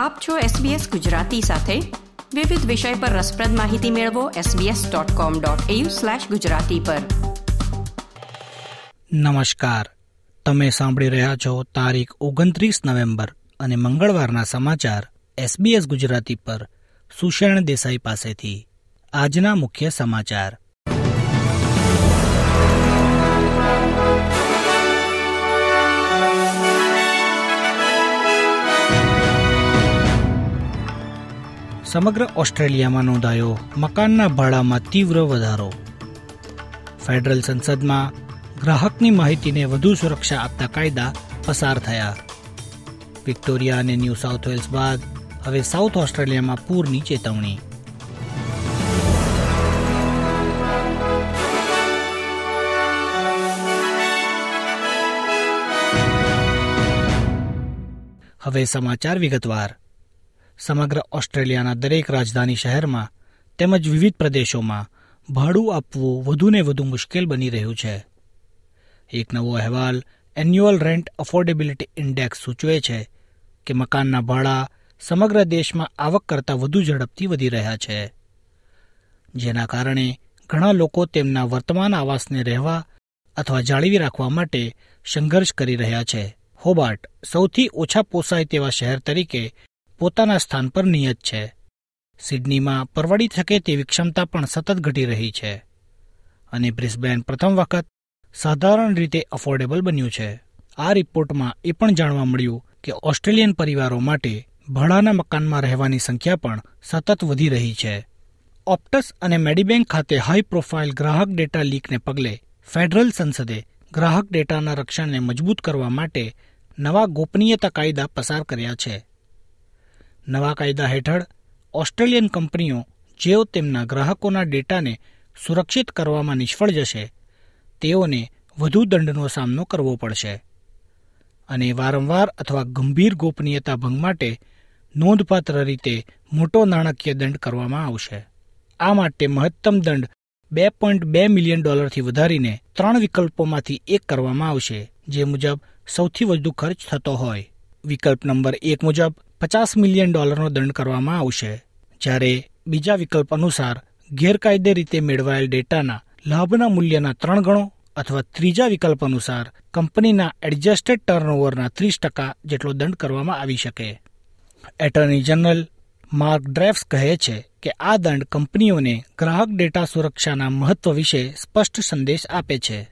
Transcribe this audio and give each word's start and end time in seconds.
આપ 0.00 0.18
છો 0.28 0.38
SBS 0.38 0.90
ગુજરાતી 0.90 1.40
સાથે. 1.40 1.80
વિવિધ 2.34 2.66
વિષય 2.66 2.94
પર 2.94 3.08
રસપ્રદ 3.08 3.56
માહિતી 3.56 3.90
મેળવો 3.90 4.30
sbs.com.au/gujarati 4.30 6.80
પર. 6.80 6.98
નમસ્કાર. 9.12 9.90
તમે 10.46 10.70
સાંભળી 10.70 11.08
રહ્યા 11.08 11.36
છો 11.46 11.62
તારીખ 11.62 12.12
ઓગણત્રીસ 12.20 12.84
નવેમ્બર 12.84 13.34
અને 13.60 13.76
મંગળવારના 13.76 14.44
સમાચાર 14.44 15.08
SBS 15.38 15.78
ગુજરાતી 15.78 16.34
પર. 16.34 16.68
સુષેણ 17.20 17.60
દેસાઈ 17.60 17.98
પાસેથી. 17.98 18.68
આજના 19.12 19.54
મુખ્ય 19.54 19.88
સમાચાર. 19.88 20.56
સમગ્ર 31.92 32.28
ઓસ્ટ્રેલિયામાં 32.36 33.04
નોંધાયો. 33.04 33.58
મકાનના 33.76 34.28
ભાડામાં 34.28 34.80
તીવ્ર 34.80 35.20
વધારો. 35.20 35.72
ફેડરલ 37.06 37.40
સંસદમાં 37.40 38.12
ગ્રાહકની 38.62 39.10
માહિતીને 39.10 39.64
વધુ 39.64 39.94
સુરક્ષા 39.94 40.40
આપતા 40.40 40.66
કાયદા 40.66 41.12
પસાર 41.44 41.78
થયા. 41.78 42.16
વિક્ટોરિયા 43.26 43.78
અને 43.78 43.96
ન્યૂ 43.96 44.14
સાઉથ 44.14 44.48
વેલ્સ 44.48 44.68
બાદ 44.68 45.00
હવે 45.42 45.62
સાઉથ 45.62 45.96
ઓસ્ટ્રેલિયામાં 45.96 46.66
પૂરની 46.66 47.00
ચેતવણી. 47.00 47.58
હવે 58.42 58.64
સમાચાર 58.64 59.18
વિગતવાર. 59.18 59.79
સમગ્ર 60.60 60.98
ઓસ્ટ્રેલિયાના 61.12 61.74
દરેક 61.74 62.10
રાજધાની 62.10 62.54
શહેરમાં 62.54 63.12
તેમજ 63.58 63.88
વિવિધ 63.88 64.14
પ્રદેશોમાં 64.14 64.90
ભાડું 65.32 65.76
આપવું 65.76 66.24
વધુને 66.24 66.60
વધુ 66.60 66.84
મુશ્કેલ 66.84 67.26
બની 67.26 67.50
રહ્યું 67.50 67.76
છે. 67.76 68.06
એક 69.10 69.32
નવો 69.32 69.54
અહેવાલ 69.54 70.02
એન્યુઅલ 70.36 70.78
રેન્ટ 70.78 71.10
અફોર્ડેબિલિટી 71.18 71.88
ઇન્ડેક્સ 71.96 72.44
સૂચવે 72.44 72.80
છે 72.80 73.08
કે 73.66 73.74
મકાનના 73.74 74.20
ભાડા 74.20 74.70
સમગ્ર 75.00 75.44
દેશમાં 75.44 75.90
આવક 75.98 76.24
કરતાં 76.24 76.56
વધુ 76.56 76.82
ઝડપથી 76.82 77.26
વધી 77.26 77.48
રહ્યા 77.48 77.76
છે. 77.76 78.12
જેના 79.34 79.66
કારણે 79.66 80.20
ઘણા 80.46 80.72
લોકો 80.72 81.06
તેમના 81.06 81.44
વર્તમાન 81.44 81.94
આવાસને 81.94 82.42
રહેવા 82.42 82.86
અથવા 83.36 83.60
જાળવી 83.60 83.98
રાખવા 83.98 84.28
માટે 84.28 84.76
સંઘર્ષ 85.12 85.52
કરી 85.52 85.76
રહ્યા 85.76 86.04
છે. 86.04 86.36
હોબાર્ટ 86.64 87.06
સૌથી 87.32 87.70
ઓછા 87.74 88.02
પોસાય 88.02 88.44
તેવા 88.44 88.70
શહેર 88.70 88.98
તરીકે 88.98 89.54
પોતાના 90.00 90.38
સ્થાન 90.38 90.68
પર 90.68 90.84
નિયત 90.84 91.16
છે. 91.16 91.54
સિડનીમાં 92.20 92.86
પરવડી 92.86 93.30
શકે 93.36 93.58
તેવી 93.58 93.82
ક્ષમતા 93.82 94.24
પણ 94.24 94.44
સતત 94.44 94.72
ઘટી 94.72 95.04
રહી 95.04 95.30
છે 95.30 95.56
અને 96.52 96.70
બ્રિસ્બેન 96.70 97.20
પ્રથમ 97.20 97.48
વખત 97.48 97.86
સાધારણ 98.34 98.94
રીતે 98.94 99.20
અફોર્ડેબલ 99.32 99.80
બન્યું 99.80 100.10
છે. 100.10 100.40
આ 100.78 100.92
રિપોર્ટમાં 100.92 101.56
એ 101.64 101.72
પણ 101.72 101.90
જાણવા 101.90 102.24
મળ્યું 102.24 102.64
કે 102.84 102.92
ઓસ્ટ્રેલિયન 103.02 103.52
પરિવારો 103.52 103.98
માટે 103.98 104.48
ભાડાના 104.68 105.12
મકાનમાં 105.12 105.60
રહેવાની 105.60 105.98
સંખ્યા 105.98 106.36
પણ 106.36 106.62
સતત 106.82 107.24
વધી 107.24 107.48
રહી 107.48 107.74
છે. 107.74 108.06
ઓપ્ટસ 108.66 109.12
અને 109.22 109.36
મેડીબેંક 109.36 109.86
ખાતે 109.86 110.16
હાઈ 110.16 110.42
પ્રોફાઇલ 110.42 110.92
ગ્રાહક 110.92 111.28
ડેટા 111.28 111.62
લીકને 111.62 111.98
પગલે 111.98 112.42
ફેડરલ 112.74 113.10
સંસદે 113.10 113.66
ગ્રાહક 113.92 114.24
ડેટાના 114.30 114.74
રક્ષણને 114.74 115.18
મજબૂત 115.18 115.60
કરવા 115.60 115.88
માટે 115.88 116.34
નવા 116.78 117.06
ગોપનીયતા 117.06 117.68
કાયદા 117.68 118.06
પસાર 118.06 118.42
કર્યા 118.42 118.74
છે. 118.74 119.09
નવા 120.30 120.54
કાયદા 120.54 120.86
હેઠળ 120.86 121.24
ઓસ્ટ્રેલિયન 121.74 122.26
કંપનીઓ 122.26 122.86
જેઓ 123.20 123.44
તેમના 123.44 123.84
ગ્રાહકોના 123.84 124.42
ડેટાને 124.42 125.00
સુરક્ષિત 125.46 125.90
કરવામાં 125.90 126.36
નિષ્ફળ 126.36 126.70
જશે, 126.70 127.12
તેઓને 127.80 128.30
વધુ 128.58 128.84
દંડનો 128.84 129.28
સામનો 129.28 129.64
કરવો 129.64 129.96
પડશે. 129.96 130.44
અને 131.48 131.72
વારંવાર 131.72 132.28
અથવા 132.28 132.62
ગંભીર 132.62 133.14
ગોપનીયતા 133.14 133.76
ભંગ 133.76 134.00
માટે 134.00 134.40
નોંધપાત્ર 134.96 135.64
રીતે 135.64 136.06
મોટો 136.32 136.64
નાણાકીય 136.64 137.14
દંડ 137.14 137.36
કરવામાં 137.36 137.86
આવશે. 137.86 138.26
આ 138.80 138.94
માટે 138.94 139.26
મહત્તમ 139.26 139.78
દંડ 139.80 140.08
બે 140.52 140.68
પોઈન્ટ 140.68 141.04
બે 141.04 141.28
મિલિયન 141.28 141.62
ડોલરથી 141.62 142.00
વધારીને 142.00 142.62
ત્રણ 142.76 143.00
વિકલ્પોમાંથી 143.00 143.82
એક 143.88 144.02
કરવામાં 144.02 144.48
આવશે, 144.48 144.92
જે 145.08 145.24
મુજબ 145.24 145.60
સૌથી 145.88 146.24
વધુ 146.24 146.52
ખર્ચ 146.52 146.86
થતો 146.90 147.14
હોય. 147.14 147.50
વિકલ્પ 147.84 148.24
નંબર 148.24 148.54
એક 148.62 148.84
મુજબ 148.84 149.14
પચાસ 149.40 149.76
મિલિયન 149.76 150.12
ડોલરનો 150.12 150.48
દંડ 150.48 150.72
કરવામાં 150.72 151.18
આવશે. 151.18 151.64
જ્યારે 152.00 152.50
બીજા 152.66 152.94
વિકલ્પ 152.94 153.34
અનુસાર 153.34 153.82
ગેરકાયદે 154.12 154.74
રીતે 154.74 155.00
મેળવાયેલ 155.00 155.48
ડેટાના 155.48 156.02
લાભના 156.26 156.68
મૂલ્યના 156.68 157.12
ત્રણ 157.12 157.40
ગણો 157.40 157.72
અથવા 157.96 158.22
ત્રીજા 158.22 158.66
વિકલ્પ 158.66 159.04
અનુસાર 159.04 159.50
કંપનીના 159.74 160.34
એડજસ્ટેડ 160.42 161.00
ટર્નઓવરના 161.00 161.68
ત્રીસ 161.68 161.98
ટકા 161.98 162.34
જેટલો 162.44 162.72
દંડ 162.72 162.94
કરવામાં 162.94 163.40
આવી 163.40 163.56
શકે. 163.56 164.02
એટર્ની 164.80 165.22
જનરલ 165.22 165.68
માર્ક 166.12 166.44
ડ્રેફ્સ 166.48 166.84
કહે 166.84 167.16
છે 167.16 167.46
કે 167.62 167.70
આ 167.70 167.96
દંડ 167.96 168.24
કંપનીઓને 168.24 169.04
ગ્રાહક 169.18 169.48
ડેટા 169.48 169.84
સુરક્ષાના 169.84 170.50
મહત્વ 170.50 170.92
વિશે 170.92 171.34
સ્પષ્ટ 171.38 171.80
સંદેશ 171.80 172.26
આપે 172.26 172.58
છે. 172.58 172.88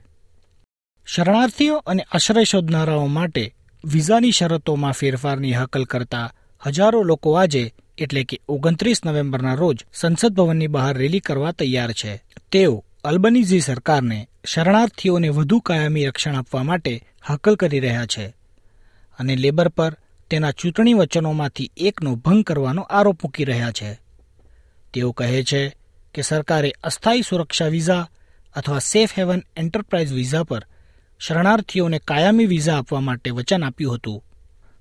શરણાર્થીઓ 1.05 1.77
અને 1.77 2.05
આશ્રય 2.11 2.43
શોધનારાઓ 2.43 3.07
માટે 3.07 3.55
વિઝાની 3.83 4.31
શરતોમાં 4.31 4.91
ફેરફારની 4.91 5.53
હકલ 5.53 5.83
કરતા 5.83 6.33
હજારો 6.65 7.03
લોકો 7.03 7.33
આજે, 7.33 7.73
એટલે 7.97 8.23
કે 8.23 8.39
ઓગણત્રીસ 8.47 9.05
નવેમ્બરના 9.05 9.53
રોજ, 9.53 9.85
સંસદ 9.93 10.33
ભવનની 10.33 10.67
બહાર 10.67 10.97
રેલી 10.97 11.19
કરવા 11.19 11.51
તૈયાર 11.51 11.91
છે. 11.91 12.23
તેઓ 12.51 12.85
અલ્બનીઝી 13.03 13.59
સરકારને 13.59 14.27
શરણાર્થીઓને 14.45 15.29
વધુ 15.29 15.59
કાયમી 15.59 16.05
રક્ષણ 16.05 16.35
આપવા 16.35 16.63
માટે 16.63 17.03
હાકલ 17.27 17.55
કરી 17.55 17.79
રહ્યા 17.79 18.05
છે 18.05 18.25
અને 19.19 19.35
લેબર 19.35 19.67
પર 19.67 19.97
તેના 20.29 20.51
ચૂંટણી 20.51 20.93
વચનોમાંથી 20.93 21.71
એકનો 21.77 22.15
ભંગ 22.15 22.43
કરવાનો 22.43 22.81
આરોપ 22.81 23.23
મૂકી 23.23 23.43
રહ્યા 23.43 23.71
છે. 23.71 23.99
તેઓ 24.93 25.11
કહે 25.11 25.43
છે 25.43 25.75
કે 26.15 26.21
સરકારે 26.21 26.73
અસ્થાયી 26.83 27.21
સુરક્ષા 27.21 27.67
વિઝા 27.67 28.09
અથવા 28.55 28.79
સેફ 28.79 29.13
હેવન 29.17 29.43
એન્ટરપ્રાઇઝ 29.55 30.13
વિઝા 30.13 30.43
પર 30.43 30.65
શરણાર્થીઓને 31.19 31.99
કાયમી 31.99 32.45
વિઝા 32.45 32.77
આપવા 32.77 32.99
માટે 32.99 33.29
વચન 33.29 33.63
આપ્યું 33.63 33.95
હતું. 33.95 34.23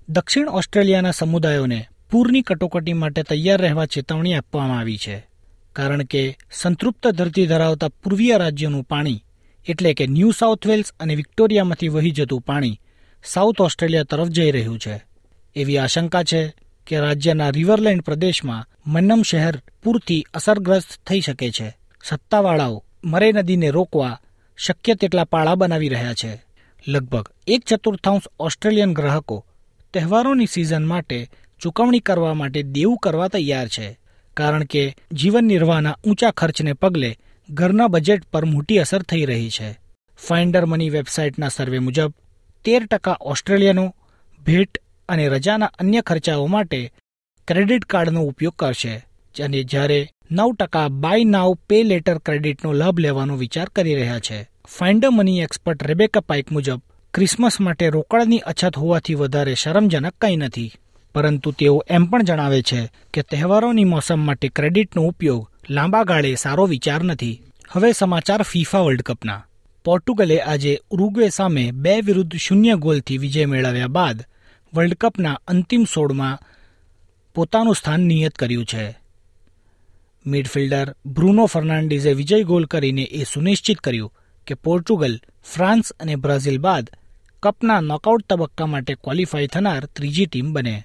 દક્ષિણ 0.09 0.49
ઓસ્ટ્રેલિયાના 0.49 1.11
સમુદાયોને 1.11 1.87
પૂરની 2.11 2.43
કટોકટી 2.43 2.93
માટે 2.93 3.23
તૈયાર 3.23 3.61
રહેવા 3.61 3.87
ચેતવણી 3.87 4.35
આપવામાં 4.35 4.79
આવી 4.79 4.99
છે. 4.99 5.27
કારણ 5.73 6.03
કે 6.03 6.37
સંતૃપ્ત 6.53 7.07
ધરતી 7.07 7.47
ધરાવતા 7.47 7.89
પૂર્વીય 7.89 8.39
રાજ્યોનું 8.39 8.85
પાણી, 8.85 9.25
એટલે 9.67 9.95
કે 9.95 10.07
ન્યૂ 10.07 10.31
સાઉથ 10.31 10.67
વેલ્સ 10.67 10.93
અને 11.01 11.15
વિક્ટોરિયામાંથી 11.15 11.89
વહી 11.89 12.11
જતું 12.11 12.41
પાણી, 12.41 12.81
સાઉથ 13.25 13.61
ઓસ્ટ્રેલિયા 13.61 14.03
તરફ 14.03 14.29
જઈ 14.29 14.51
રહ્યું 14.51 14.79
છે. 14.79 15.03
એવી 15.57 15.79
આશંકા 15.79 16.23
છે 16.23 16.55
કે 16.87 17.01
રાજ્યના 17.01 17.51
રિવરલેન્ડ 17.51 18.03
પ્રદેશમાં 18.03 18.67
મન્નમ 18.87 19.23
શહેર 19.23 19.55
પૂરથી 19.83 20.25
અસરગ્રસ્ત 20.35 21.07
થઈ 21.07 21.21
શકે 21.21 21.51
છે. 21.51 21.77
સત્તાવાળાઓ 22.05 22.85
મરે 23.05 23.33
નદીને 23.33 23.71
રોકવા 23.71 24.21
શક્ય 24.59 24.95
તેટલા 24.95 25.25
પાળા 25.25 25.55
બનાવી 25.55 25.89
રહ્યા 25.89 26.15
છે. 26.15 26.45
લગભગ 26.89 27.29
એક 27.47 27.65
ચતુર્થાંશ 27.65 28.23
ઓસ્ટ્રેલિયન 28.41 28.93
ગ્રાહકો 28.93 29.47
તહેવારોની 29.95 30.47
સિઝન 30.47 30.87
માટે 30.87 31.31
ચૂકવણી 31.61 32.01
કરવા 32.01 32.35
માટે 32.35 32.63
દેવું 32.63 32.97
કરવા 32.97 33.29
તૈયાર 33.29 33.69
છે. 33.69 33.99
કારણ 34.37 34.65
કે 34.65 34.97
જીવન 35.13 35.45
નિર્વાહના 35.45 35.97
ઊંચા 36.07 36.31
ખર્ચને 36.31 36.73
પગલે 36.73 37.19
ઘરના 37.51 37.89
બજેટ 37.89 38.25
પર 38.25 38.45
મોટી 38.45 38.79
અસર 38.79 39.03
થઈ 39.03 39.25
રહી 39.25 39.51
છે. 39.51 39.79
ફાઇન્ડર 40.29 40.67
મની 40.67 40.91
વેબસાઇટના 40.91 41.49
સર્વે 41.49 41.79
મુજબ, 41.79 42.15
તેર 42.65 42.87
ટકા 42.87 43.17
ઓસ્ટ્રેલિયનો 43.21 43.95
ભેટ 44.47 44.83
અને 45.09 45.29
રજાના 45.29 45.67
અન્ય 45.67 46.01
ખર્ચાઓ 46.01 46.47
માટે 46.47 46.93
ક્રેડિટ 47.49 47.85
કાર્ડનો 47.85 48.23
ઉપયોગ 48.23 48.55
કરશે 48.55 49.05
અને 49.45 49.63
જ્યારે 49.63 50.09
નવ 50.31 50.53
ટકા 50.53 50.89
બાય 50.89 51.25
નાવ 51.25 51.59
પે 51.69 51.83
લેટર 51.83 52.19
ક્રેડિટનો 52.19 52.73
લાભ 52.73 52.99
લેવાનો 52.99 53.37
વિચાર 53.37 53.69
કરી 53.69 53.95
રહ્યા 53.95 54.19
છે. 54.19 54.51
Finder 54.77 55.11
money 55.11 55.41
expert 55.41 55.83
Rebecca 55.83 56.21
Pike 56.21 56.53
મુજબ 56.53 56.81
ક્રિસમસ 57.15 57.61
માટે 57.61 57.89
રોકડની 57.89 58.39
અછત 58.39 58.77
હોવાથી 58.77 59.15
વધારે 59.15 59.55
શરમજનક 59.55 60.15
કંઈ 60.21 60.37
નથી. 60.37 60.73
પરંતુ 61.15 61.51
તેઓ 61.53 61.85
એમ 61.91 62.07
પણ 62.07 62.23
જણાવે 62.23 62.63
છે 62.63 62.93
કે 63.15 63.23
તહેવારોની 63.23 63.85
મોસમ 63.85 64.21
માટે 64.21 64.49
ક્રેડિટનો 64.49 65.03
ઉપયોગ 65.03 65.51
લાંબા 65.71 66.05
ગાળે 66.05 66.35
સારો 66.35 66.67
વિચાર 66.67 67.03
નથી. 67.03 67.43
હવે 67.71 67.93
સમાચાર 67.93 68.43
ફીફા 68.43 68.79
વર્લ્ડ 68.79 69.03
કપના 69.03 69.47
પોર્ટુગલે 69.85 70.41
આજે 70.41 70.81
ઉરુગ્વે 70.91 71.29
સામે 71.29 71.71
બે 71.71 72.01
વિરુદ્ધ 72.01 72.37
શૂન્ય 72.37 72.75
ગોલથી 72.75 73.19
વિજય 73.19 73.45
મેળવ્યા 73.45 73.87
બાદ 73.87 74.25
વર્લ્ડ 74.75 74.95
કપના 74.95 75.41
અંતિમ 75.49 75.85
સોળમાં 75.85 76.39
પોતાનું 77.35 77.75
સ્થાન 77.75 78.01
નિયત 78.01 78.35
કર્યું 78.35 78.65
છે. 78.65 78.99
મિડફિલ્ડર 80.27 80.95
બ્રુનો 81.07 81.47
ફર્નાન્ડીઝે 81.47 82.13
વિજય 82.13 82.43
ગોલ 82.43 82.65
કરીને 82.65 83.03
એ 83.03 83.25
સુનિશ્ચિત 83.25 83.79
કર્યું 83.79 84.13
કે 84.49 84.55
પોર્ટુગલ, 84.55 85.15
ફ્રાન્સ 85.55 85.93
અને 86.01 86.15
બ્રાઝિલ 86.17 86.59
બાદ 86.59 86.91
કપના 87.43 87.81
નોકઆઉટ 87.81 88.27
તબક્કા 88.27 88.67
માટે 88.67 88.95
ક્વોલિફાય 88.95 89.47
થનાર 89.47 89.85
ત્રીજી 89.85 90.27
ટીમ 90.27 90.53
બને. 90.53 90.77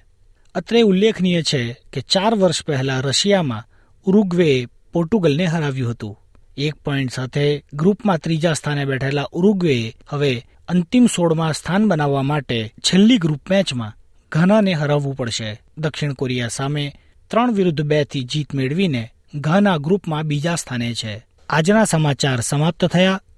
અત્રે 0.54 0.80
ઉલ્લેખનીય 0.82 1.42
છે 1.42 1.62
કે 1.92 2.00
ચાર 2.00 2.34
વર્ષ 2.34 2.64
પહેલા 2.64 3.00
રશિયામાં 3.00 3.64
ઉરુગ્વેએ 4.04 4.66
પોર્ટુગલને 4.92 5.46
હરાવ્યું 5.46 5.90
હતું. 5.90 6.18
એક 6.56 6.74
પોઈન્ટ 6.74 7.12
સાથે 7.12 7.64
ગ્રુપમાં 7.74 8.18
ત્રીજા 8.18 8.52
સ્થાને 8.52 8.84
બેઠેલા 8.84 9.26
ઉરુગ્વેએ 9.32 9.92
હવે 10.08 10.32
અંતિમ 10.68 11.06
સોળમાં 11.06 11.52
સ્થાન 11.52 11.88
બનાવવા 11.88 12.22
માટે 12.22 12.58
છેલ્લી 12.78 13.18
ગ્રુપ 13.18 13.50
મેચમાં 13.50 13.92
ઘાનાને 14.32 14.72
હરાવવું 14.72 15.16
પડશે. 15.16 15.60
દક્ષિણ 15.78 16.12
કોરિયા 16.12 16.48
સામે 16.48 16.84
ત્રણ 17.30 17.52
વિરુદ્ધ 17.52 17.82
બેથી 17.82 18.24
જીત 18.24 18.54
મેળવીને 18.54 19.02
ઘાના 19.34 19.76
ગ્રુપમાં 19.76 20.22
બીજા 20.22 20.54
સ્થાને 20.54 20.94
છે. 20.94 21.14
આજના 21.48 21.84
સમાચાર 21.84 22.40
સમાપ્ત 22.40 22.84
થયા. 22.84 23.20